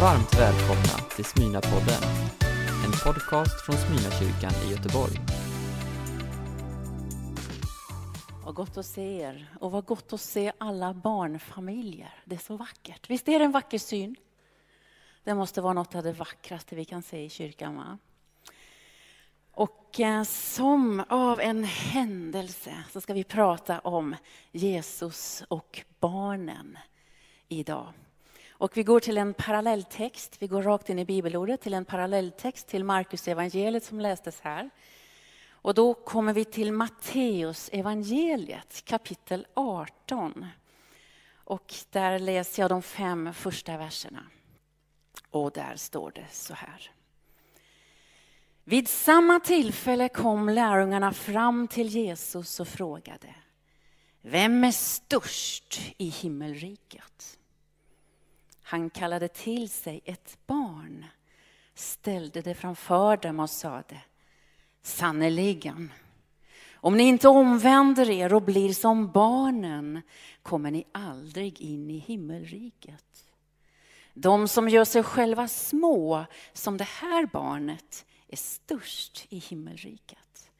[0.00, 2.02] Varmt välkomna till Smyna-podden,
[2.84, 5.20] en podcast från Smyna-kyrkan i Göteborg.
[8.44, 12.14] Vad gott att se er och vad gott att se alla barnfamiljer.
[12.24, 13.10] Det är så vackert.
[13.10, 14.16] Visst är det en vacker syn?
[15.24, 17.98] Det måste vara något av det vackraste vi kan se i kyrkan, va?
[19.50, 24.16] Och eh, som av en händelse så ska vi prata om
[24.52, 26.78] Jesus och barnen
[27.48, 27.92] idag.
[28.64, 32.66] Och vi går till en parallelltext, vi går rakt in i bibelordet till en parallelltext
[32.66, 34.70] till Markus evangeliet som lästes här.
[35.50, 40.46] Och då kommer vi till Matteus evangeliet kapitel 18.
[41.34, 44.26] Och där läser jag de fem första verserna.
[45.30, 46.90] Och där står det så här.
[48.64, 53.34] Vid samma tillfälle kom lärjungarna fram till Jesus och frågade
[54.22, 57.38] Vem är störst i himmelriket?
[58.66, 61.04] Han kallade till sig ett barn,
[61.74, 64.00] ställde det framför dem och sade
[64.82, 65.92] Sannerligen,
[66.74, 70.02] om ni inte omvänder er och blir som barnen
[70.42, 73.32] kommer ni aldrig in i himmelriket.
[74.14, 80.50] De som gör sig själva små som det här barnet är störst i himmelriket.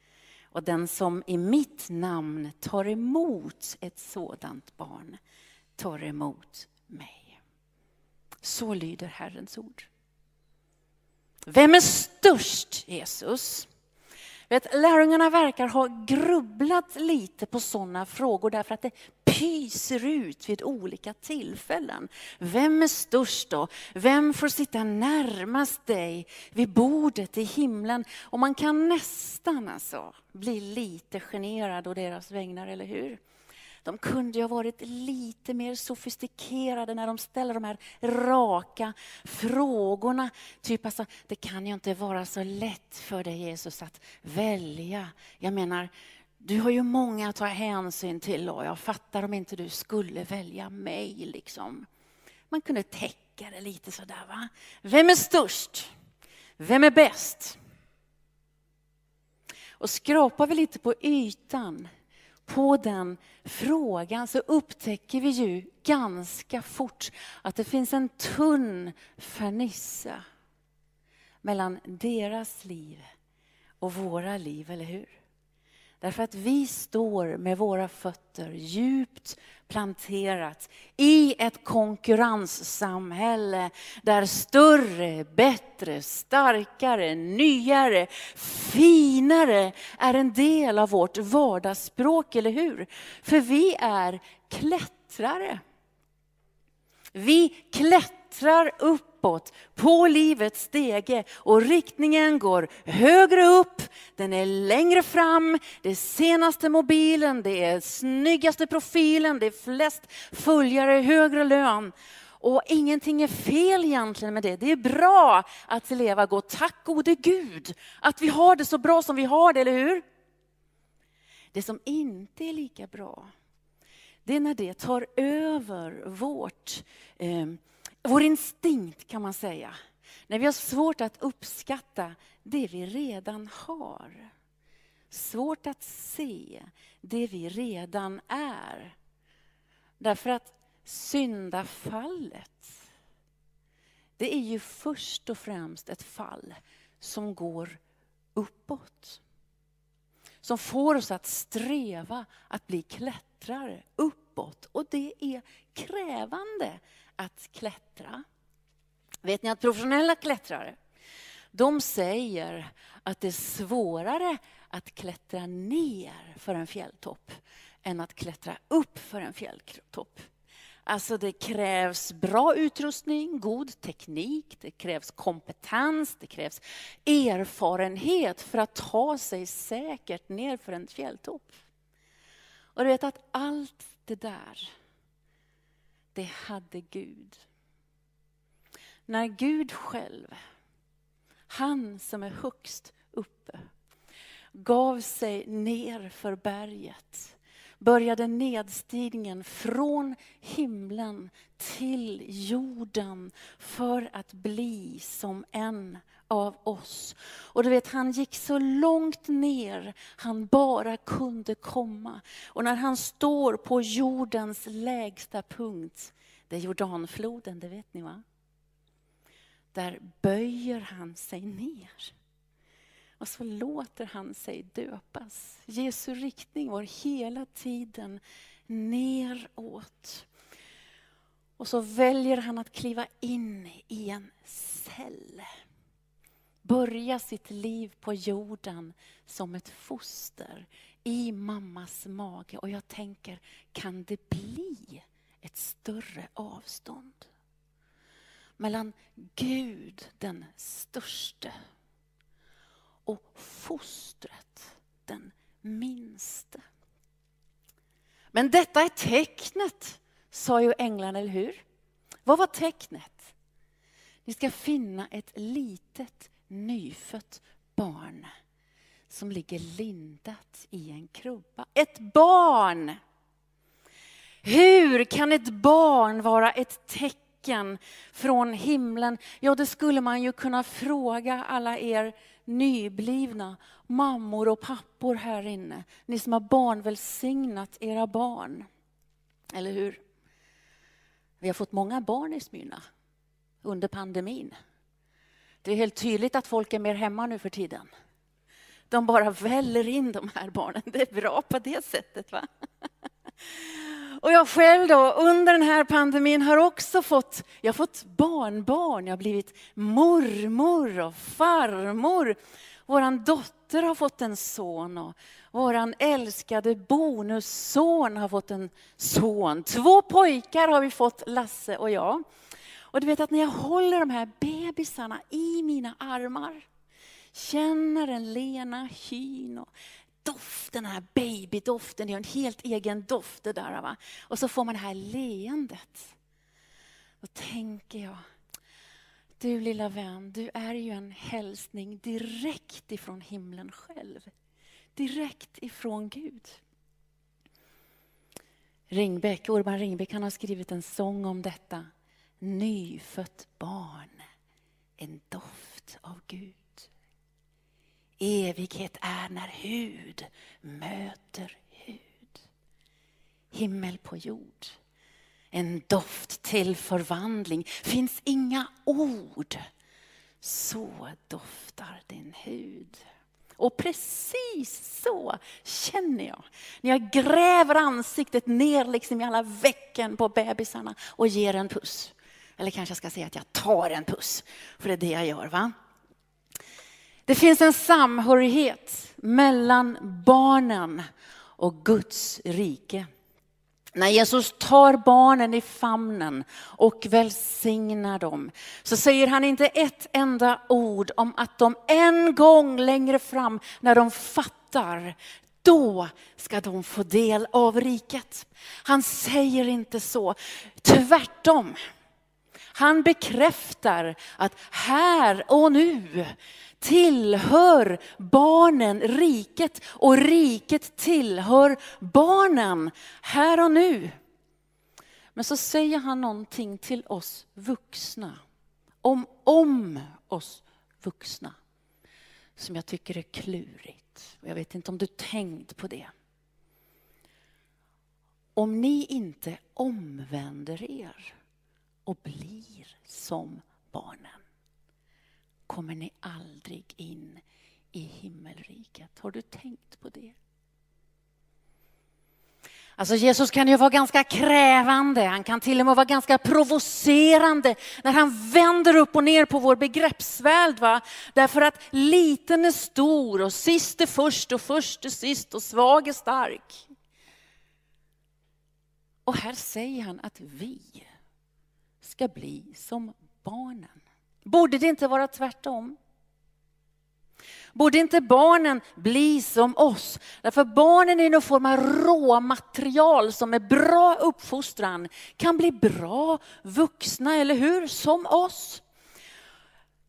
[0.43, 5.17] Och den som i mitt namn tar emot ett sådant barn
[5.75, 7.24] tar emot mig.
[8.45, 9.83] Så lyder Herrens ord.
[11.45, 13.67] Vem är störst, Jesus?
[14.49, 18.91] Vet, lärjungarna verkar ha grubblat lite på sådana frågor därför att det
[19.25, 22.07] pyser ut vid olika tillfällen.
[22.39, 23.67] Vem är störst då?
[23.93, 28.05] Vem får sitta närmast dig vid bordet i himlen?
[28.21, 33.17] Och man kan nästan alltså bli lite generad å deras vägnar, eller hur?
[33.85, 40.29] De kunde ju ha varit lite mer sofistikerade när de ställer de här raka frågorna.
[40.61, 45.07] Typ alltså, det kan ju inte vara så lätt för dig Jesus att välja.
[45.37, 45.89] Jag menar,
[46.37, 50.23] du har ju många att ta hänsyn till och jag fattar om inte du skulle
[50.23, 51.13] välja mig.
[51.15, 51.85] Liksom.
[52.49, 54.25] Man kunde täcka det lite sådär.
[54.27, 54.47] Va?
[54.81, 55.91] Vem är störst?
[56.57, 57.57] Vem är bäst?
[59.69, 61.87] Och skrapar vi lite på ytan
[62.45, 67.11] på den frågan så upptäcker vi ju ganska fort
[67.41, 70.23] att det finns en tunn fernissa
[71.41, 73.03] mellan deras liv
[73.79, 75.09] och våra liv, eller hur?
[75.99, 83.69] Därför att vi står med våra fötter djupt planterat i ett konkurrenssamhälle
[84.01, 88.07] där större, bättre, starkare, nyare,
[88.71, 92.87] finare är en del av vårt vardagsspråk, eller hur?
[93.23, 95.59] För vi är klättrare.
[97.11, 98.24] Vi klättrar
[98.79, 103.81] uppåt på livets stege och riktningen går högre upp,
[104.15, 110.01] den är längre fram, det är senaste mobilen, det är snyggaste profilen, det är flest
[110.31, 111.91] följare, högre lön.
[112.47, 114.55] Och ingenting är fel egentligen med det.
[114.55, 116.49] Det är bra att leva gott.
[116.49, 120.01] Tack gode Gud att vi har det så bra som vi har det, eller hur?
[121.51, 123.29] Det som inte är lika bra,
[124.23, 126.83] det är när det tar över vårt,
[127.17, 127.45] eh,
[128.07, 129.75] vår instinkt kan man säga.
[130.27, 134.29] När vi har svårt att uppskatta det vi redan har.
[135.09, 136.63] Svårt att se
[137.01, 138.95] det vi redan är.
[139.97, 142.81] Därför att syndafallet,
[144.17, 146.55] det är ju först och främst ett fall
[146.99, 147.77] som går
[148.33, 149.21] uppåt.
[150.41, 154.69] Som får oss att sträva att bli klättrare uppåt.
[154.71, 155.41] Och det är
[155.73, 156.79] krävande
[157.15, 158.23] att klättra.
[159.21, 160.75] Vet ni att professionella klättrare,
[161.51, 162.71] de säger
[163.03, 164.37] att det är svårare
[164.69, 167.31] att klättra ner för en fjälltopp
[167.83, 170.19] än att klättra upp för en fjälltopp.
[170.83, 176.61] Alltså det krävs bra utrustning, god teknik, det krävs kompetens, det krävs
[177.05, 181.51] erfarenhet för att ta sig säkert ner för en fjälltopp.
[182.57, 184.69] Och du vet att allt det där,
[186.15, 187.39] det hade Gud.
[189.05, 190.35] När Gud själv,
[191.47, 193.59] han som är högst uppe,
[194.51, 197.34] gav sig ner för berget
[197.79, 207.15] började nedstigningen från himlen till jorden för att bli som en av oss.
[207.23, 212.21] Och du vet, han gick så långt ner han bara kunde komma.
[212.47, 216.13] Och när han står på jordens lägsta punkt,
[216.47, 218.23] det är Jordanfloden, det vet ni va?
[219.75, 222.13] där böjer han sig ner.
[223.25, 225.59] Och så låter han sig döpas.
[225.65, 228.19] Jesu riktning var hela tiden
[228.67, 230.25] neråt.
[231.57, 235.41] Och så väljer han att kliva in i en cell.
[236.61, 238.93] Börja sitt liv på jorden
[239.25, 240.65] som ett foster
[241.03, 242.57] i mammas mage.
[242.57, 243.39] Och jag tänker,
[243.71, 245.03] kan det bli
[245.41, 247.25] ett större avstånd?
[248.57, 248.93] Mellan
[249.35, 251.53] Gud den störste
[253.05, 254.75] och fostret
[255.05, 255.31] den
[255.61, 256.61] minste.
[258.31, 261.63] Men detta är tecknet, sa ju änglarna, eller hur?
[262.23, 263.35] Vad var tecknet?
[264.25, 267.41] Ni ska finna ett litet nyfött
[267.75, 268.27] barn
[269.07, 271.65] som ligger lindat i en krubba.
[271.73, 272.95] Ett barn!
[274.41, 277.77] Hur kan ett barn vara ett tecken
[278.13, 279.17] från himlen?
[279.39, 282.15] Ja, det skulle man ju kunna fråga alla er
[282.45, 283.57] nyblivna
[283.87, 285.83] mammor och pappor här inne.
[286.05, 288.63] Ni som har barnvälsignat era barn.
[289.53, 289.99] Eller hur?
[291.39, 292.83] Vi har fått många barn i Smyrna
[293.61, 294.55] under pandemin.
[295.61, 297.87] Det är helt tydligt att folk är mer hemma nu för tiden.
[298.89, 300.81] De bara väller in de här barnen.
[300.85, 302.31] Det är bra på det sättet.
[302.31, 302.47] va?
[304.25, 309.07] Och jag själv då, under den här pandemin har också fått, jag har fått barnbarn,
[309.07, 312.35] jag har blivit mormor och farmor.
[312.85, 315.13] Våran dotter har fått en son och
[315.51, 319.63] våran älskade bonusson har fått en son.
[319.63, 322.23] Två pojkar har vi fått, Lasse och jag.
[322.79, 326.61] Och du vet att när jag håller de här bebisarna i mina armar,
[327.31, 329.69] känner den lena hyn och
[330.25, 333.81] doften, den här babydoften, det är en helt egen doft det där.
[333.81, 333.95] Va?
[334.21, 336.15] Och så får man det här leendet.
[337.21, 338.17] Då tänker jag,
[339.37, 344.29] du lilla vän, du är ju en hälsning direkt ifrån himlen själv.
[344.93, 346.47] Direkt ifrån Gud.
[348.87, 351.85] Ringbäck, Urban Ringbäck han har skrivit en sång om detta.
[352.39, 354.21] Nyfött barn,
[354.97, 356.64] en doft av Gud.
[358.19, 360.25] Evighet är när hud
[360.61, 362.39] möter hud.
[363.51, 364.65] Himmel på jord.
[365.49, 367.63] En doft till förvandling.
[367.67, 369.57] Finns inga ord.
[370.39, 372.97] Så doftar din hud.
[373.57, 376.43] Och precis så känner jag
[376.81, 382.13] när jag gräver ansiktet ner liksom i alla vecken på bebisarna och ger en puss.
[382.57, 384.43] Eller kanske jag ska säga att jag tar en puss,
[384.79, 385.47] för det är det jag gör.
[385.47, 385.71] va?
[387.25, 391.01] Det finns en samhörighet mellan barnen
[391.35, 393.05] och Guds rike.
[393.93, 398.51] När Jesus tar barnen i famnen och välsignar dem
[398.83, 403.95] så säger han inte ett enda ord om att de en gång längre fram när
[403.95, 405.15] de fattar
[405.61, 408.45] då ska de få del av riket.
[408.83, 410.35] Han säger inte så.
[410.81, 411.75] Tvärtom.
[412.73, 416.25] Han bekräftar att här och nu
[416.85, 422.91] tillhör barnen riket och riket tillhör barnen
[423.21, 424.11] här och nu.
[425.33, 428.39] Men så säger han någonting till oss vuxna,
[429.01, 430.63] om, om oss
[431.03, 431.53] vuxna,
[432.55, 434.37] som jag tycker är klurigt.
[434.41, 436.07] Jag vet inte om du tänkt på det.
[438.53, 441.33] Om ni inte omvänder er
[442.03, 444.44] och blir som barnen
[445.75, 447.39] kommer ni aldrig in
[447.91, 449.19] i himmelriket.
[449.19, 450.33] Har du tänkt på det?
[452.95, 457.75] Alltså Jesus kan ju vara ganska krävande, han kan till och med vara ganska provocerande
[458.03, 460.79] när han vänder upp och ner på vår begreppsvärld.
[460.79, 461.01] Va?
[461.33, 466.07] Därför att liten är stor och sist är först och först är sist och svag
[466.07, 466.87] är stark.
[469.23, 470.81] Och här säger han att vi
[472.01, 473.13] ska bli som
[473.43, 474.04] barnen.
[474.45, 475.97] Borde det inte vara tvärtom?
[477.73, 480.19] Borde inte barnen bli som oss?
[480.41, 487.35] Därför barnen är någon form av råmaterial som med bra uppfostran kan bli bra vuxna,
[487.35, 487.87] eller hur?
[487.87, 488.81] Som oss.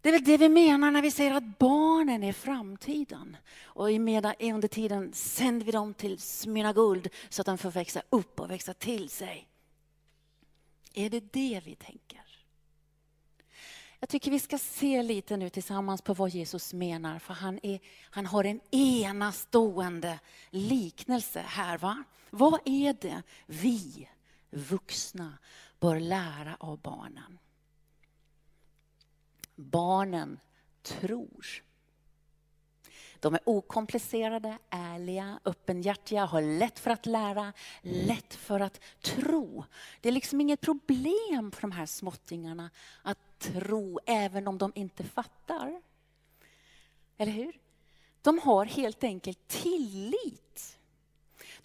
[0.00, 3.36] Det är väl det vi menar när vi säger att barnen är framtiden.
[3.64, 8.40] Och under tiden sänder vi dem till Smyrna Guld så att de får växa upp
[8.40, 9.48] och växa till sig.
[10.94, 12.05] Är det det vi tänker?
[14.06, 17.80] Jag tycker vi ska se lite nu tillsammans på vad Jesus menar, för han, är,
[18.10, 20.18] han har en enastående
[20.50, 21.78] liknelse här.
[21.78, 22.04] Va?
[22.30, 24.08] Vad är det vi
[24.50, 25.38] vuxna
[25.80, 27.38] bör lära av barnen?
[29.54, 30.40] Barnen
[30.82, 31.62] tror.
[33.20, 39.64] De är okomplicerade, ärliga, öppenhjärtiga, har lätt för att lära, lätt för att tro.
[40.00, 42.70] Det är liksom inget problem för de här småttingarna
[43.02, 45.82] att tro, även om de inte fattar.
[47.16, 47.60] Eller hur?
[48.22, 50.78] De har helt enkelt tillit.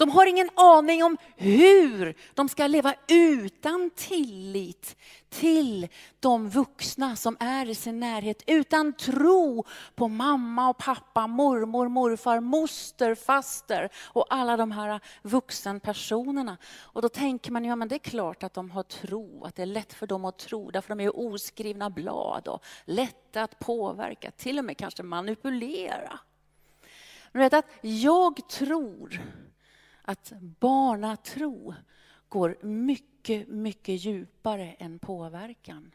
[0.02, 4.98] De har ingen aning om hur de ska leva utan tillit
[5.30, 5.88] till
[6.20, 8.44] de vuxna som är i sin närhet.
[8.48, 9.66] Utan tro
[9.96, 16.58] på mamma och pappa, mormor, morfar, moster, faster och alla de här vuxenpersonerna.
[16.82, 19.62] Och då tänker man, ja men det är klart att de har tro, att det
[19.62, 24.32] är lätt för dem att tro, därför de är oskrivna blad och lätta att påverka,
[24.32, 26.20] till och med kanske manipulera.
[27.32, 29.22] Men vet att jag tror
[30.02, 31.74] att barnatro
[32.30, 35.92] går mycket, mycket djupare än påverkan.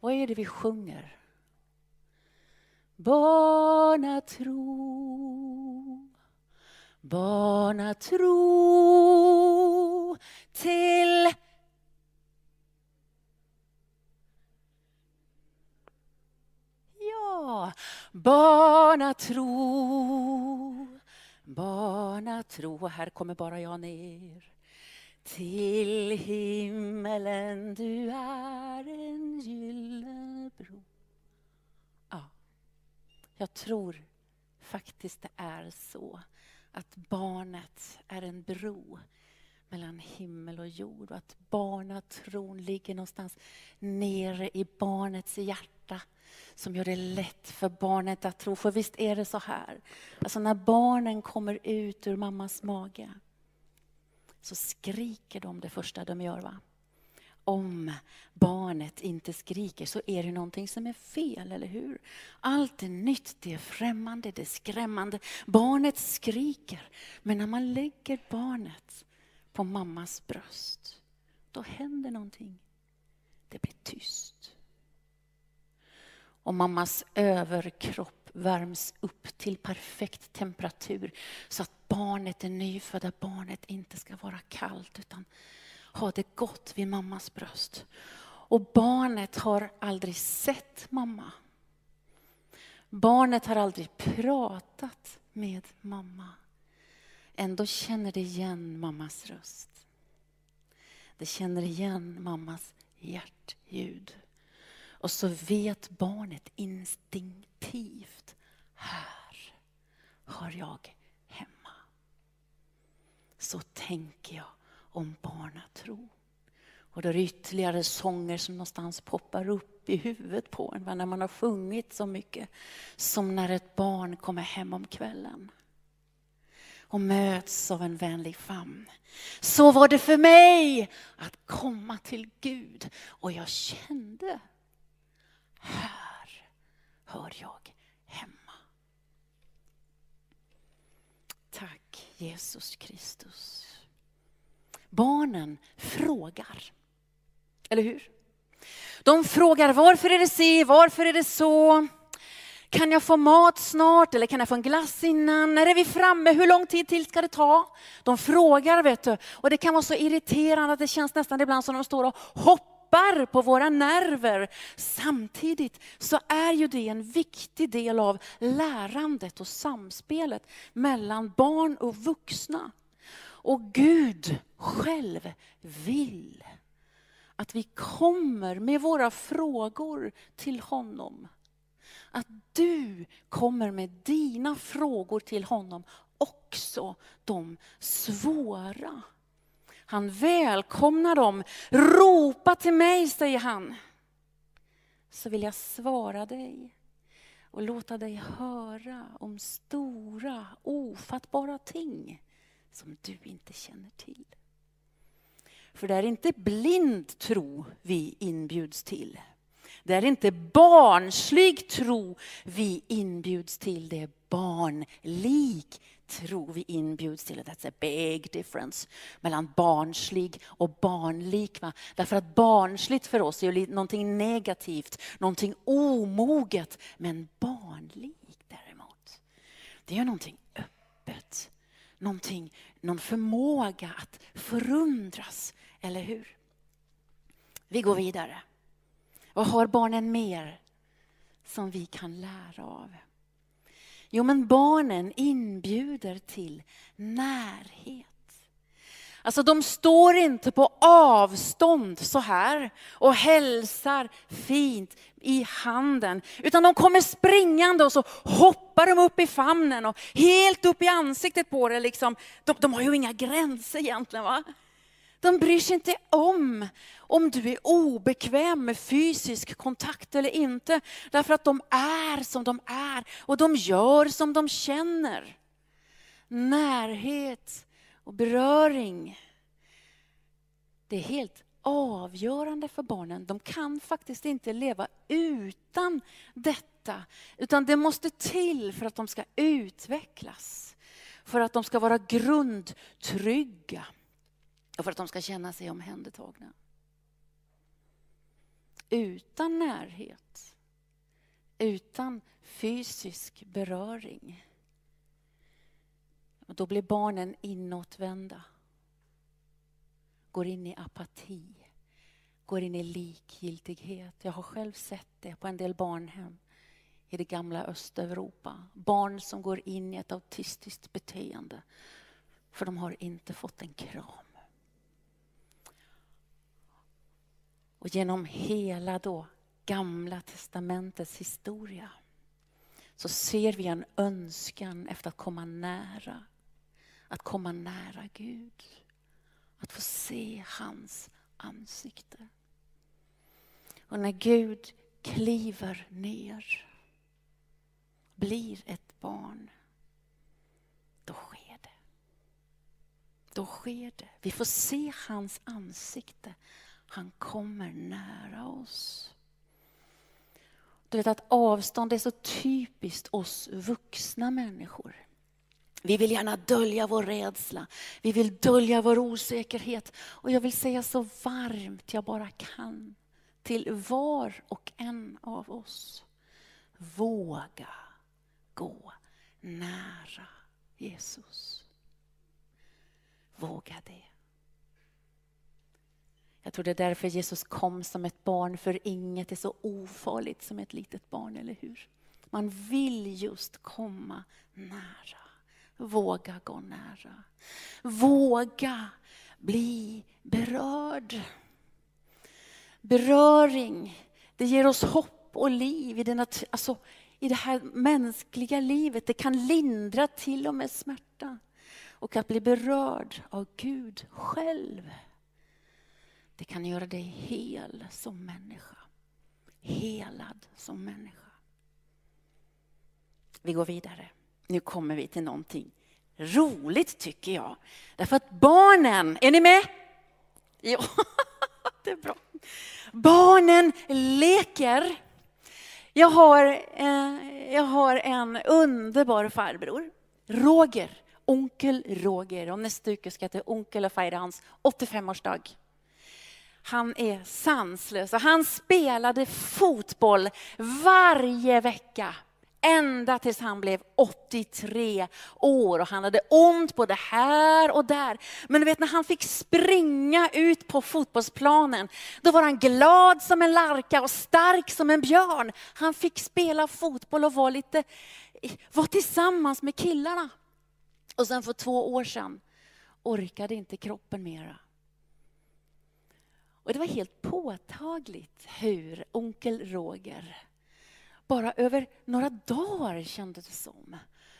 [0.00, 1.16] Vad är det vi sjunger?
[2.96, 4.48] Barnatro,
[7.00, 8.26] barnatro
[10.52, 11.34] till
[16.98, 17.72] Ja,
[18.12, 19.44] barnatro
[21.44, 24.52] barnatro, här kommer bara jag ner.
[25.22, 30.82] Till himmelen du är en gyllene bro.
[32.10, 32.28] Ja,
[33.36, 34.04] jag tror
[34.60, 36.20] faktiskt det är så
[36.72, 38.98] att barnet är en bro
[39.68, 43.36] mellan himmel och jord och att barnatron ligger någonstans
[43.78, 46.00] nere i barnets hjärta
[46.54, 48.56] som gör det lätt för barnet att tro.
[48.56, 49.80] För visst är det så här,
[50.18, 53.10] alltså när barnen kommer ut ur mammas mage
[54.40, 56.40] så skriker de det första de gör.
[56.40, 56.60] Va?
[57.44, 57.92] Om
[58.32, 61.98] barnet inte skriker så är det någonting som är fel, eller hur?
[62.40, 65.18] Allt är nytt, det är främmande, det är skrämmande.
[65.46, 66.88] Barnet skriker,
[67.22, 69.04] men när man lägger barnet
[69.54, 71.00] på mammas bröst,
[71.52, 72.58] då händer någonting.
[73.48, 74.54] Det blir tyst
[76.44, 81.12] och mammas överkropp värms upp till perfekt temperatur
[81.48, 85.24] så att barnet, det nyfödda barnet, inte ska vara kallt utan
[85.92, 87.86] ha det gott vid mammas bröst.
[88.46, 91.32] Och barnet har aldrig sett mamma.
[92.90, 96.28] Barnet har aldrig pratat med mamma.
[97.36, 99.86] Ändå känner det igen mammas röst.
[101.18, 104.16] Det känner igen mammas hjärtljud.
[104.88, 108.36] Och så vet barnet instinktivt,
[108.74, 109.54] här
[110.24, 110.96] har jag
[111.28, 111.70] hemma.
[113.38, 114.46] Så tänker jag
[114.92, 116.08] om barnatro.
[116.66, 121.06] Och då är det ytterligare sånger som någonstans poppar upp i huvudet på en när
[121.06, 122.48] man har sjungit så mycket.
[122.96, 125.50] Som när ett barn kommer hem om kvällen
[126.88, 128.90] och möts av en vänlig famn.
[129.40, 134.40] Så var det för mig att komma till Gud och jag kände
[135.60, 136.14] här
[137.04, 137.74] hör jag
[138.06, 138.52] hemma.
[141.50, 143.66] Tack Jesus Kristus.
[144.90, 146.72] Barnen frågar.
[147.68, 148.10] Eller hur?
[149.02, 151.86] De frågar varför är det si, varför är det så?
[152.74, 155.54] Kan jag få mat snart eller kan jag få en glass innan?
[155.54, 156.32] När är vi framme?
[156.32, 157.76] Hur lång tid till ska det ta?
[158.02, 159.16] De frågar vet du.
[159.32, 162.16] Och det kan vara så irriterande att det känns nästan ibland som de står och
[162.34, 164.48] hoppar på våra nerver.
[164.76, 171.96] Samtidigt så är ju det en viktig del av lärandet och samspelet mellan barn och
[171.96, 172.70] vuxna.
[173.24, 176.44] Och Gud själv vill
[177.36, 181.28] att vi kommer med våra frågor till honom.
[182.10, 185.84] Att du kommer med dina frågor till honom,
[186.18, 189.02] också de svåra.
[189.86, 191.42] Han välkomnar dem.
[191.70, 193.74] Ropa till mig, säger han.
[195.10, 196.74] Så vill jag svara dig
[197.50, 202.22] och låta dig höra om stora, ofattbara ting
[202.72, 204.24] som du inte känner till.
[205.74, 209.20] För det är inte blind tro vi inbjuds till.
[209.86, 217.40] Det är inte barnslig tro vi inbjuds till, det är barnlik tro vi inbjuds till.
[217.40, 218.88] That's a big difference
[219.20, 221.60] mellan barnslig och barnlik.
[221.60, 221.72] Va?
[221.94, 226.78] Därför att barnsligt för oss är ju någonting negativt, någonting omoget.
[226.96, 229.20] Men barnlik däremot,
[229.84, 231.50] det är någonting öppet.
[231.98, 236.36] Någonting, någon förmåga att förundras, eller hur?
[237.68, 238.42] Vi går vidare.
[239.34, 240.60] Vad har barnen mer
[241.46, 242.94] som vi kan lära av?
[244.10, 246.62] Jo, men barnen inbjuder till
[246.96, 248.06] närhet.
[249.22, 256.22] Alltså de står inte på avstånd så här och hälsar fint i handen.
[256.38, 260.88] Utan de kommer springande och så hoppar de upp i famnen och helt upp i
[260.88, 261.80] ansiktet på det.
[261.80, 262.16] Liksom.
[262.44, 264.24] De, de har ju inga gränser egentligen.
[264.24, 264.44] va?
[265.24, 270.80] De bryr sig inte om om du är obekväm med fysisk kontakt eller inte.
[271.10, 275.38] Därför att de är som de är och de gör som de känner.
[276.28, 277.66] Närhet
[278.04, 279.18] och beröring.
[280.88, 283.26] Det är helt avgörande för barnen.
[283.26, 286.00] De kan faktiskt inte leva utan
[286.34, 287.02] detta.
[287.36, 290.76] Utan det måste till för att de ska utvecklas.
[291.24, 293.86] För att de ska vara grundtrygga.
[294.78, 296.52] Och för att de ska känna sig omhändertagna.
[298.90, 300.56] Utan närhet,
[301.58, 304.46] utan fysisk beröring,
[306.46, 308.42] då blir barnen inåtvända.
[310.30, 311.54] Går in i apati,
[312.46, 314.24] går in i likgiltighet.
[314.24, 316.38] Jag har själv sett det på en del barnhem
[317.08, 318.68] i det gamla Östeuropa.
[318.72, 321.62] Barn som går in i ett autistiskt beteende
[322.50, 324.23] för de har inte fått en kram.
[327.84, 329.26] Och genom hela då
[329.66, 331.90] Gamla testamentets historia
[332.96, 336.24] så ser vi en önskan efter att komma nära.
[337.08, 338.62] Att komma nära Gud.
[339.58, 342.28] Att få se hans ansikte.
[343.88, 344.72] Och när Gud
[345.02, 346.66] kliver ner,
[348.14, 349.50] blir ett barn,
[351.04, 351.74] då sker det.
[353.34, 354.08] Då sker det.
[354.20, 356.34] Vi får se hans ansikte.
[356.94, 359.10] Han kommer nära oss.
[360.88, 365.06] Du vet att avstånd är så typiskt oss vuxna människor.
[365.82, 367.66] Vi vill gärna dölja vår rädsla,
[368.02, 369.92] vi vill dölja vår osäkerhet.
[369.96, 372.94] Och jag vill säga så varmt jag bara kan
[373.42, 376.04] till var och en av oss.
[376.76, 377.74] Våga
[378.54, 378.92] gå
[379.40, 380.28] nära
[380.76, 381.64] Jesus.
[383.36, 384.13] Våga det.
[386.46, 390.42] Jag tror det är därför Jesus kom som ett barn, för inget är så ofarligt
[390.42, 391.88] som ett litet barn, eller hur?
[392.30, 395.24] Man vill just komma nära.
[395.76, 397.22] Våga gå nära.
[397.82, 398.88] Våga
[399.38, 401.20] bli berörd.
[402.80, 406.76] Beröring, det ger oss hopp och liv i, den, alltså,
[407.18, 409.06] i det här mänskliga livet.
[409.06, 411.38] Det kan lindra till och med smärta.
[411.90, 414.90] Och att bli berörd av Gud själv
[416.36, 418.76] det kan göra dig hel som människa.
[419.60, 421.30] Helad som människa.
[423.42, 424.10] Vi går vidare.
[424.46, 425.70] Nu kommer vi till någonting
[426.16, 427.56] roligt tycker jag.
[427.96, 429.62] Därför att barnen, är ni med?
[430.60, 430.78] Ja,
[431.84, 432.14] det är bra.
[432.92, 433.72] Barnen
[434.18, 434.96] leker.
[435.92, 439.90] Jag har, eh, jag har en underbar farbror,
[440.26, 442.50] Roger, onkel Roger.
[442.50, 445.56] Och nästa vecka ska jag till onkel och fira hans 85-årsdag
[446.66, 448.12] han är sanslös.
[448.12, 452.14] Och han spelade fotboll varje vecka
[452.60, 455.08] ända tills han blev 83
[455.40, 458.18] år och han hade ont både här och där.
[458.48, 461.88] Men du vet när han fick springa ut på fotbollsplanen,
[462.22, 465.52] då var han glad som en larka och stark som en björn.
[465.74, 467.82] Han fick spela fotboll och var lite,
[468.72, 470.28] var tillsammans med killarna.
[471.16, 472.40] Och sen för två år sedan
[473.02, 474.56] orkade inte kroppen mera.
[476.64, 480.36] Och det var helt påtagligt hur onkel Roger,
[481.26, 483.96] bara över några dagar kändes det som,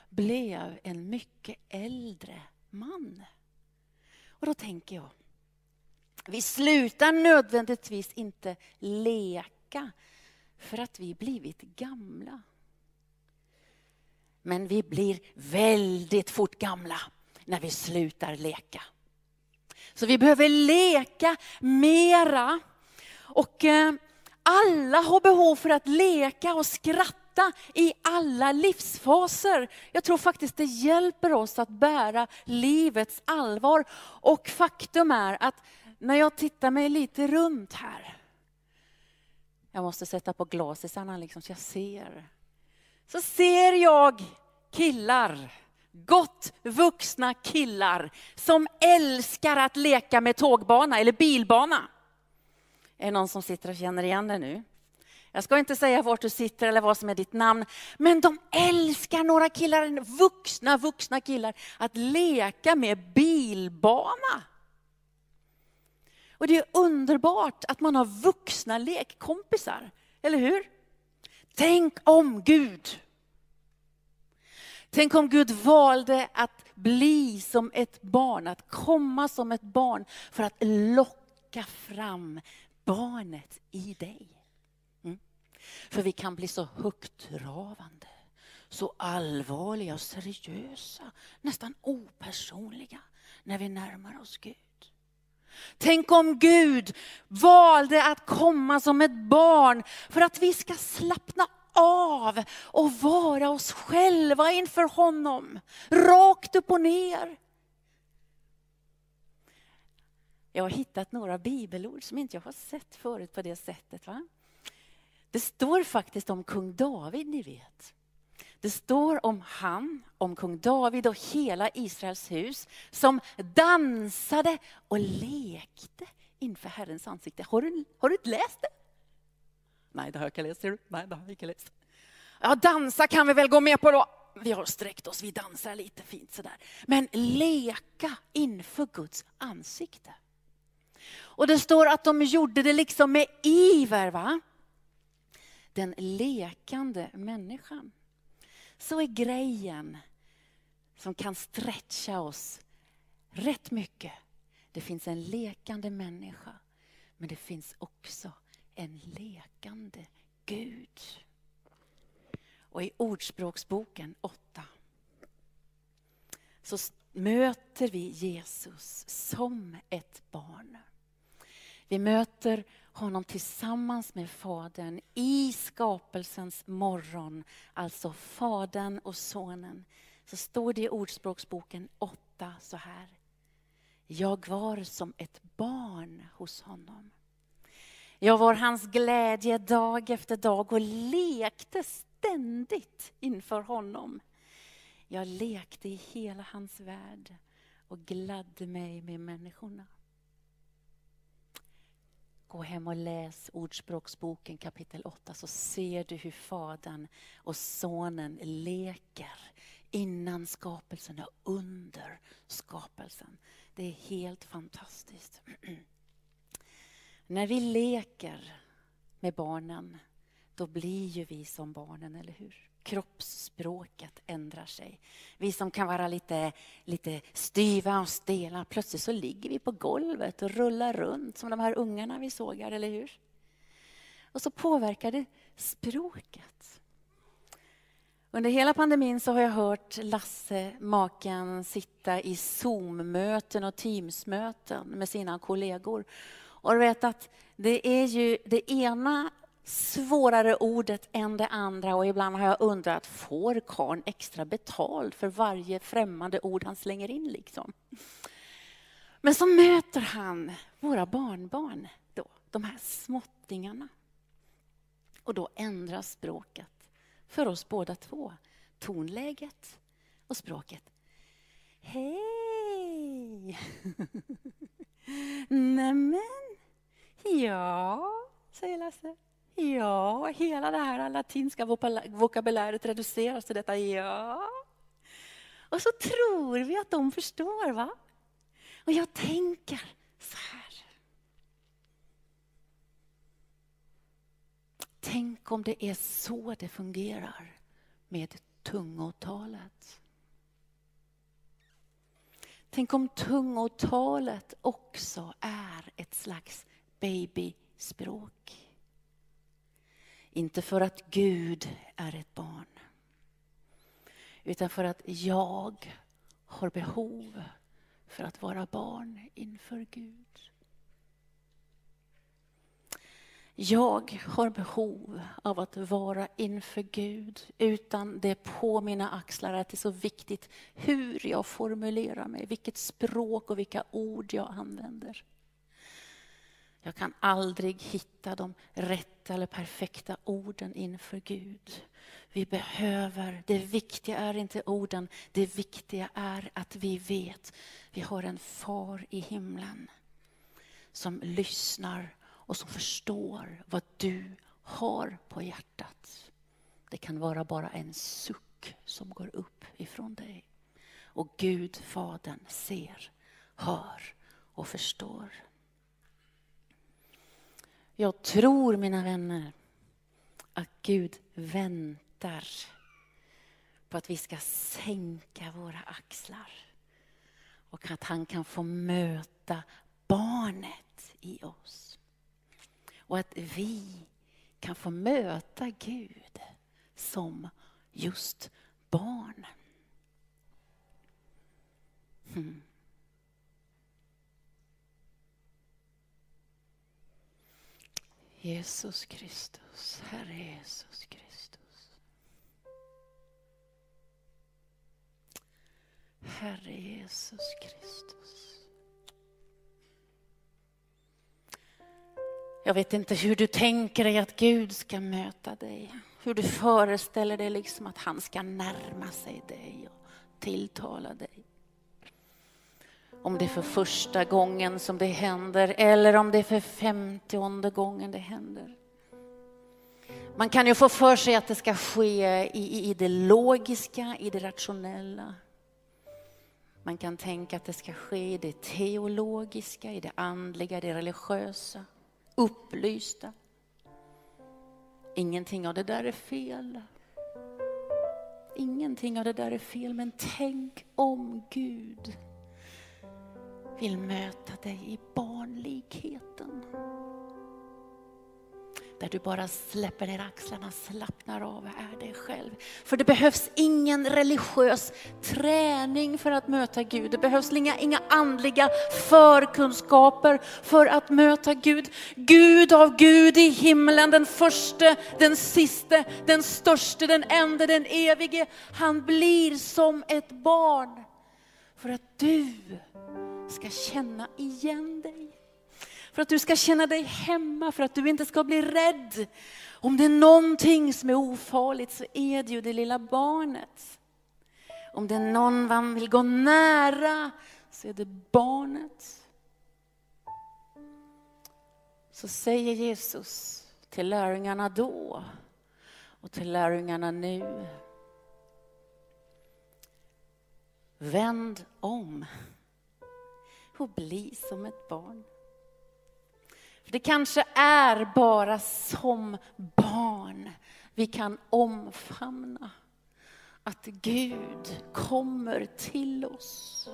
[0.09, 3.23] blev en mycket äldre man.
[4.27, 5.11] Och då tänker jag,
[6.27, 9.91] vi slutar nödvändigtvis inte leka
[10.59, 12.43] för att vi blivit gamla.
[14.43, 17.01] Men vi blir väldigt fort gamla
[17.45, 18.83] när vi slutar leka.
[19.95, 22.61] Så vi behöver leka mera.
[23.19, 23.93] Och eh,
[24.43, 29.69] alla har behov för att leka och skratta i alla livsfaser.
[29.93, 33.85] Jag tror faktiskt det hjälper oss att bära livets allvar.
[34.21, 35.63] Och faktum är att
[35.99, 38.17] när jag tittar mig lite runt här,
[39.73, 42.29] jag måste sätta på glasisarna liksom så jag ser,
[43.07, 44.23] så ser jag
[44.71, 45.53] killar
[45.95, 51.89] gott vuxna killar som älskar att leka med tågbana eller bilbana.
[52.99, 54.63] Är det någon som sitter och känner igen det nu?
[55.33, 57.65] Jag ska inte säga vart du sitter eller vad som är ditt namn.
[57.99, 64.43] Men de älskar några killar, vuxna, vuxna killar, att leka med bilbana.
[66.39, 69.91] Och det är underbart att man har vuxna lekkompisar,
[70.23, 70.69] eller hur?
[71.55, 73.01] Tänk om Gud.
[74.95, 80.43] Tänk om Gud valde att bli som ett barn, att komma som ett barn för
[80.43, 80.57] att
[80.97, 82.41] locka fram
[82.85, 84.29] barnet i dig.
[85.05, 85.19] Mm.
[85.91, 88.07] För vi kan bli så högtravande,
[88.69, 93.01] så allvarliga och seriösa, nästan opersonliga
[93.43, 94.55] när vi närmar oss Gud.
[95.79, 96.97] Tänk om Gud
[97.29, 103.73] valde att komma som ett barn för att vi ska slappna av och vara oss
[103.73, 105.61] själva inför honom.
[105.89, 107.37] Rakt upp och ner.
[110.53, 114.07] Jag har hittat några bibelord som inte jag har sett förut på det sättet.
[114.07, 114.27] Va?
[115.31, 117.95] Det står faktiskt om kung David, ni vet.
[118.61, 124.59] Det står om han, om kung David och hela Israels hus som dansade
[124.89, 126.07] och lekte
[126.39, 127.45] inför Herrens ansikte.
[127.49, 128.69] Har du, har du läst det?
[129.95, 130.63] Nej, det har jag inte läst.
[130.89, 131.73] Nej, det har jag inte läst.
[132.41, 134.07] Ja, dansa kan vi väl gå med på då.
[134.41, 136.57] Vi har sträckt oss, vi dansar lite fint sådär.
[136.87, 140.15] Men leka inför Guds ansikte.
[141.17, 144.11] Och det står att de gjorde det liksom med iver.
[144.11, 144.41] va?
[145.73, 147.93] Den lekande människan.
[148.79, 149.99] Så är grejen
[150.97, 152.61] som kan stretcha oss
[153.31, 154.13] rätt mycket.
[154.73, 156.53] Det finns en lekande människa,
[157.17, 158.33] men det finns också
[158.75, 160.07] en lekande
[160.47, 161.01] Gud.
[162.59, 164.65] Och i Ordspråksboken 8
[166.63, 166.77] så
[167.13, 170.79] möter vi Jesus som ett barn.
[171.89, 177.45] Vi möter honom tillsammans med Fadern i skapelsens morgon.
[177.73, 179.85] Alltså Fadern och Sonen.
[180.25, 183.09] Så står det i Ordspråksboken 8 så här.
[184.07, 187.11] Jag var som ett barn hos honom.
[188.25, 194.21] Jag var hans glädje dag efter dag och lekte ständigt inför honom.
[195.09, 197.35] Jag lekte i hela hans värld
[197.89, 199.87] och gladde mig med människorna.
[202.49, 209.53] Gå hem och läs Ordspråksboken kapitel 8 så ser du hur Fadern och Sonen leker
[209.91, 213.37] innan skapelsen och under skapelsen.
[213.75, 215.43] Det är helt fantastiskt.
[217.27, 218.53] När vi leker
[219.21, 219.99] med barnen,
[220.55, 222.71] då blir ju vi som barnen, eller hur?
[222.85, 225.01] kroppsspråket ändrar sig.
[225.39, 226.53] Vi som kan vara lite,
[226.85, 231.61] lite styva och stela, plötsligt så ligger vi på golvet och rullar runt som de
[231.61, 233.19] här ungarna vi såg här, eller hur?
[234.33, 235.25] Och så påverkar det
[235.57, 236.81] språket.
[238.31, 245.09] Under hela pandemin så har jag hört Lasse, maken, sitta i Zoom-möten och Teams-möten med
[245.09, 246.05] sina kollegor.
[246.65, 249.31] Och du vet att det är ju det ena
[249.65, 255.29] svårare ordet än det andra och ibland har jag undrat, får karn extra betalt för
[255.29, 257.73] varje främmande ord han slänger in liksom?
[259.21, 263.89] Men så möter han våra barnbarn, då, de här småttingarna.
[265.23, 266.91] Och då ändras språket
[267.29, 268.33] för oss båda två.
[268.79, 269.79] Tonläget
[270.27, 270.93] och språket.
[271.81, 273.59] Hej!
[275.49, 276.23] Nämen,
[277.25, 278.11] ja,
[278.53, 279.17] säger Lasse.
[279.55, 281.65] Ja, hela det här latinska
[282.09, 284.51] vokabuläret reduceras till detta ja.
[285.69, 287.73] Och så tror vi att de förstår.
[287.73, 287.91] va?
[288.85, 289.83] Och jag tänker
[290.19, 290.85] så här.
[295.01, 297.53] Tänk om det är så det fungerar
[298.09, 300.01] med tungotalet.
[302.71, 306.67] Tänk om tungotalet också är ett slags
[307.05, 308.71] babyspråk.
[310.31, 312.67] Inte för att Gud är ett barn.
[314.45, 315.95] Utan för att jag
[316.47, 317.43] har behov
[318.07, 320.25] för att vara barn inför Gud.
[323.55, 329.75] Jag har behov av att vara inför Gud utan det på mina axlar att det
[329.75, 335.25] är så viktigt hur jag formulerar mig, vilket språk och vilka ord jag använder.
[336.87, 341.83] Jag kan aldrig hitta de rätta eller perfekta orden inför Gud.
[342.33, 347.53] Vi behöver, det viktiga är inte orden, det viktiga är att vi vet,
[347.91, 349.91] vi har en far i himlen
[350.93, 356.31] som lyssnar och som förstår vad du har på hjärtat.
[356.91, 360.45] Det kan vara bara en suck som går upp ifrån dig.
[361.03, 363.11] Och Gud, Fadern, ser,
[363.57, 364.15] hör
[364.55, 365.45] och förstår.
[367.97, 369.53] Jag tror, mina vänner,
[370.53, 372.49] att Gud väntar
[373.89, 376.53] på att vi ska sänka våra axlar
[377.71, 379.63] och att han kan få möta
[380.07, 381.99] barnet i oss.
[382.99, 384.07] Och att vi
[384.61, 386.41] kan få möta Gud
[386.97, 387.49] som
[387.93, 388.51] just
[388.91, 389.47] barn.
[392.33, 392.63] Hmm.
[398.45, 401.91] Jesus Kristus, Herre Jesus Kristus.
[406.21, 408.61] Herre Jesus Kristus.
[412.65, 415.95] Jag vet inte hur du tänker dig att Gud ska möta dig.
[416.23, 421.54] Hur du föreställer dig liksom att han ska närma sig dig och tilltala dig.
[423.25, 427.71] Om det är för första gången som det händer eller om det är för femtionde
[427.71, 428.77] gången det händer.
[430.37, 434.31] Man kan ju få för sig att det ska ske i, i det logiska, i
[434.31, 435.35] det rationella.
[436.83, 441.85] Man kan tänka att det ska ske i det teologiska, i det andliga, det religiösa,
[442.35, 443.33] upplysta.
[445.15, 446.81] Ingenting av det där är fel.
[448.57, 452.17] Ingenting av det där är fel, men tänk om Gud
[453.79, 456.65] vill möta dig i barnlikheten.
[459.01, 462.51] Där du bara släpper ner axlarna, slappnar av, är dig själv.
[462.85, 467.11] För det behövs ingen religiös träning för att möta Gud.
[467.11, 468.69] Det behövs inga, inga andliga
[469.09, 471.91] förkunskaper för att möta Gud.
[472.17, 478.47] Gud av Gud i himlen, den första, den siste, den störste, den enda, den evige.
[478.73, 481.05] Han blir som ett barn.
[481.77, 482.53] För att du
[483.49, 485.31] ska känna igen dig.
[486.13, 489.27] För att du ska känna dig hemma, för att du inte ska bli rädd.
[489.71, 493.99] Om det är någonting som är ofarligt så är det ju det lilla barnet.
[494.93, 497.31] Om det är någon man vill gå nära
[497.71, 499.27] så är det barnet.
[502.13, 505.25] Så säger Jesus till lärjungarna då
[506.21, 507.67] och till lärjungarna nu.
[510.99, 512.25] Vänd om
[513.81, 515.25] och bli som ett barn.
[516.85, 519.37] För det kanske är bara som
[519.77, 520.51] barn
[520.95, 522.71] vi kan omfamna
[523.63, 526.89] att Gud kommer till oss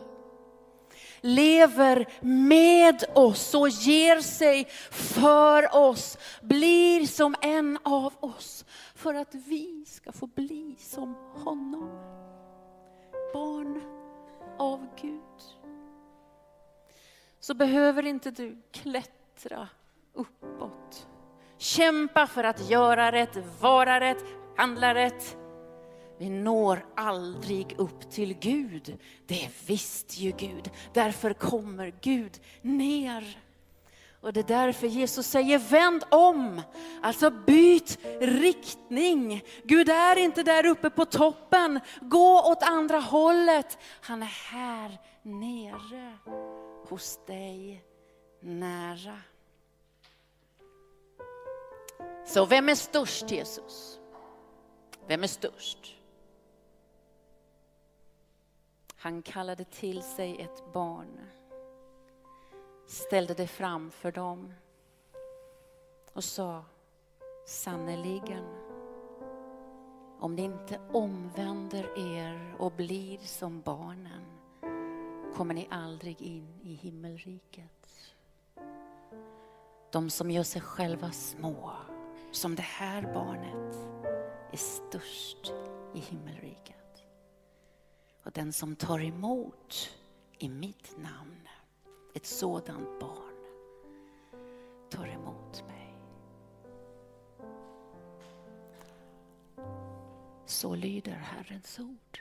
[1.21, 8.65] lever med oss och ger sig för oss, blir som en av oss
[8.95, 11.70] för att vi ska få bli som honom.
[17.51, 19.69] Så behöver inte du klättra
[20.15, 21.09] uppåt.
[21.59, 24.25] Kämpa för att göra rätt, vara rätt,
[24.57, 25.37] handla rätt.
[26.19, 28.99] Vi når aldrig upp till Gud.
[29.27, 30.71] Det visste ju Gud.
[30.93, 33.39] Därför kommer Gud ner.
[34.21, 36.63] Och det är därför Jesus säger vänd om,
[37.03, 39.43] alltså byt riktning.
[39.65, 43.79] Gud är inte där uppe på toppen, gå åt andra hållet.
[44.01, 46.13] Han är här nere
[46.91, 47.85] hos dig
[48.41, 49.19] nära.
[52.27, 54.01] Så vem är störst Jesus?
[55.07, 55.97] Vem är störst?
[58.97, 61.21] Han kallade till sig ett barn,
[62.87, 64.55] ställde det framför dem
[66.13, 66.65] och sa
[67.47, 68.45] sannerligen,
[70.21, 74.40] om ni inte omvänder er och blir som barnen
[75.35, 78.15] kommer ni aldrig in i himmelriket.
[79.93, 81.73] De som gör sig själva små,
[82.31, 83.77] som det här barnet,
[84.53, 85.53] är störst
[85.95, 87.05] i himmelriket.
[88.25, 89.91] Och den som tar emot
[90.39, 91.49] i mitt namn
[92.15, 93.47] ett sådant barn
[94.91, 95.97] tar emot mig.
[100.47, 102.21] Så lyder Herrens ord.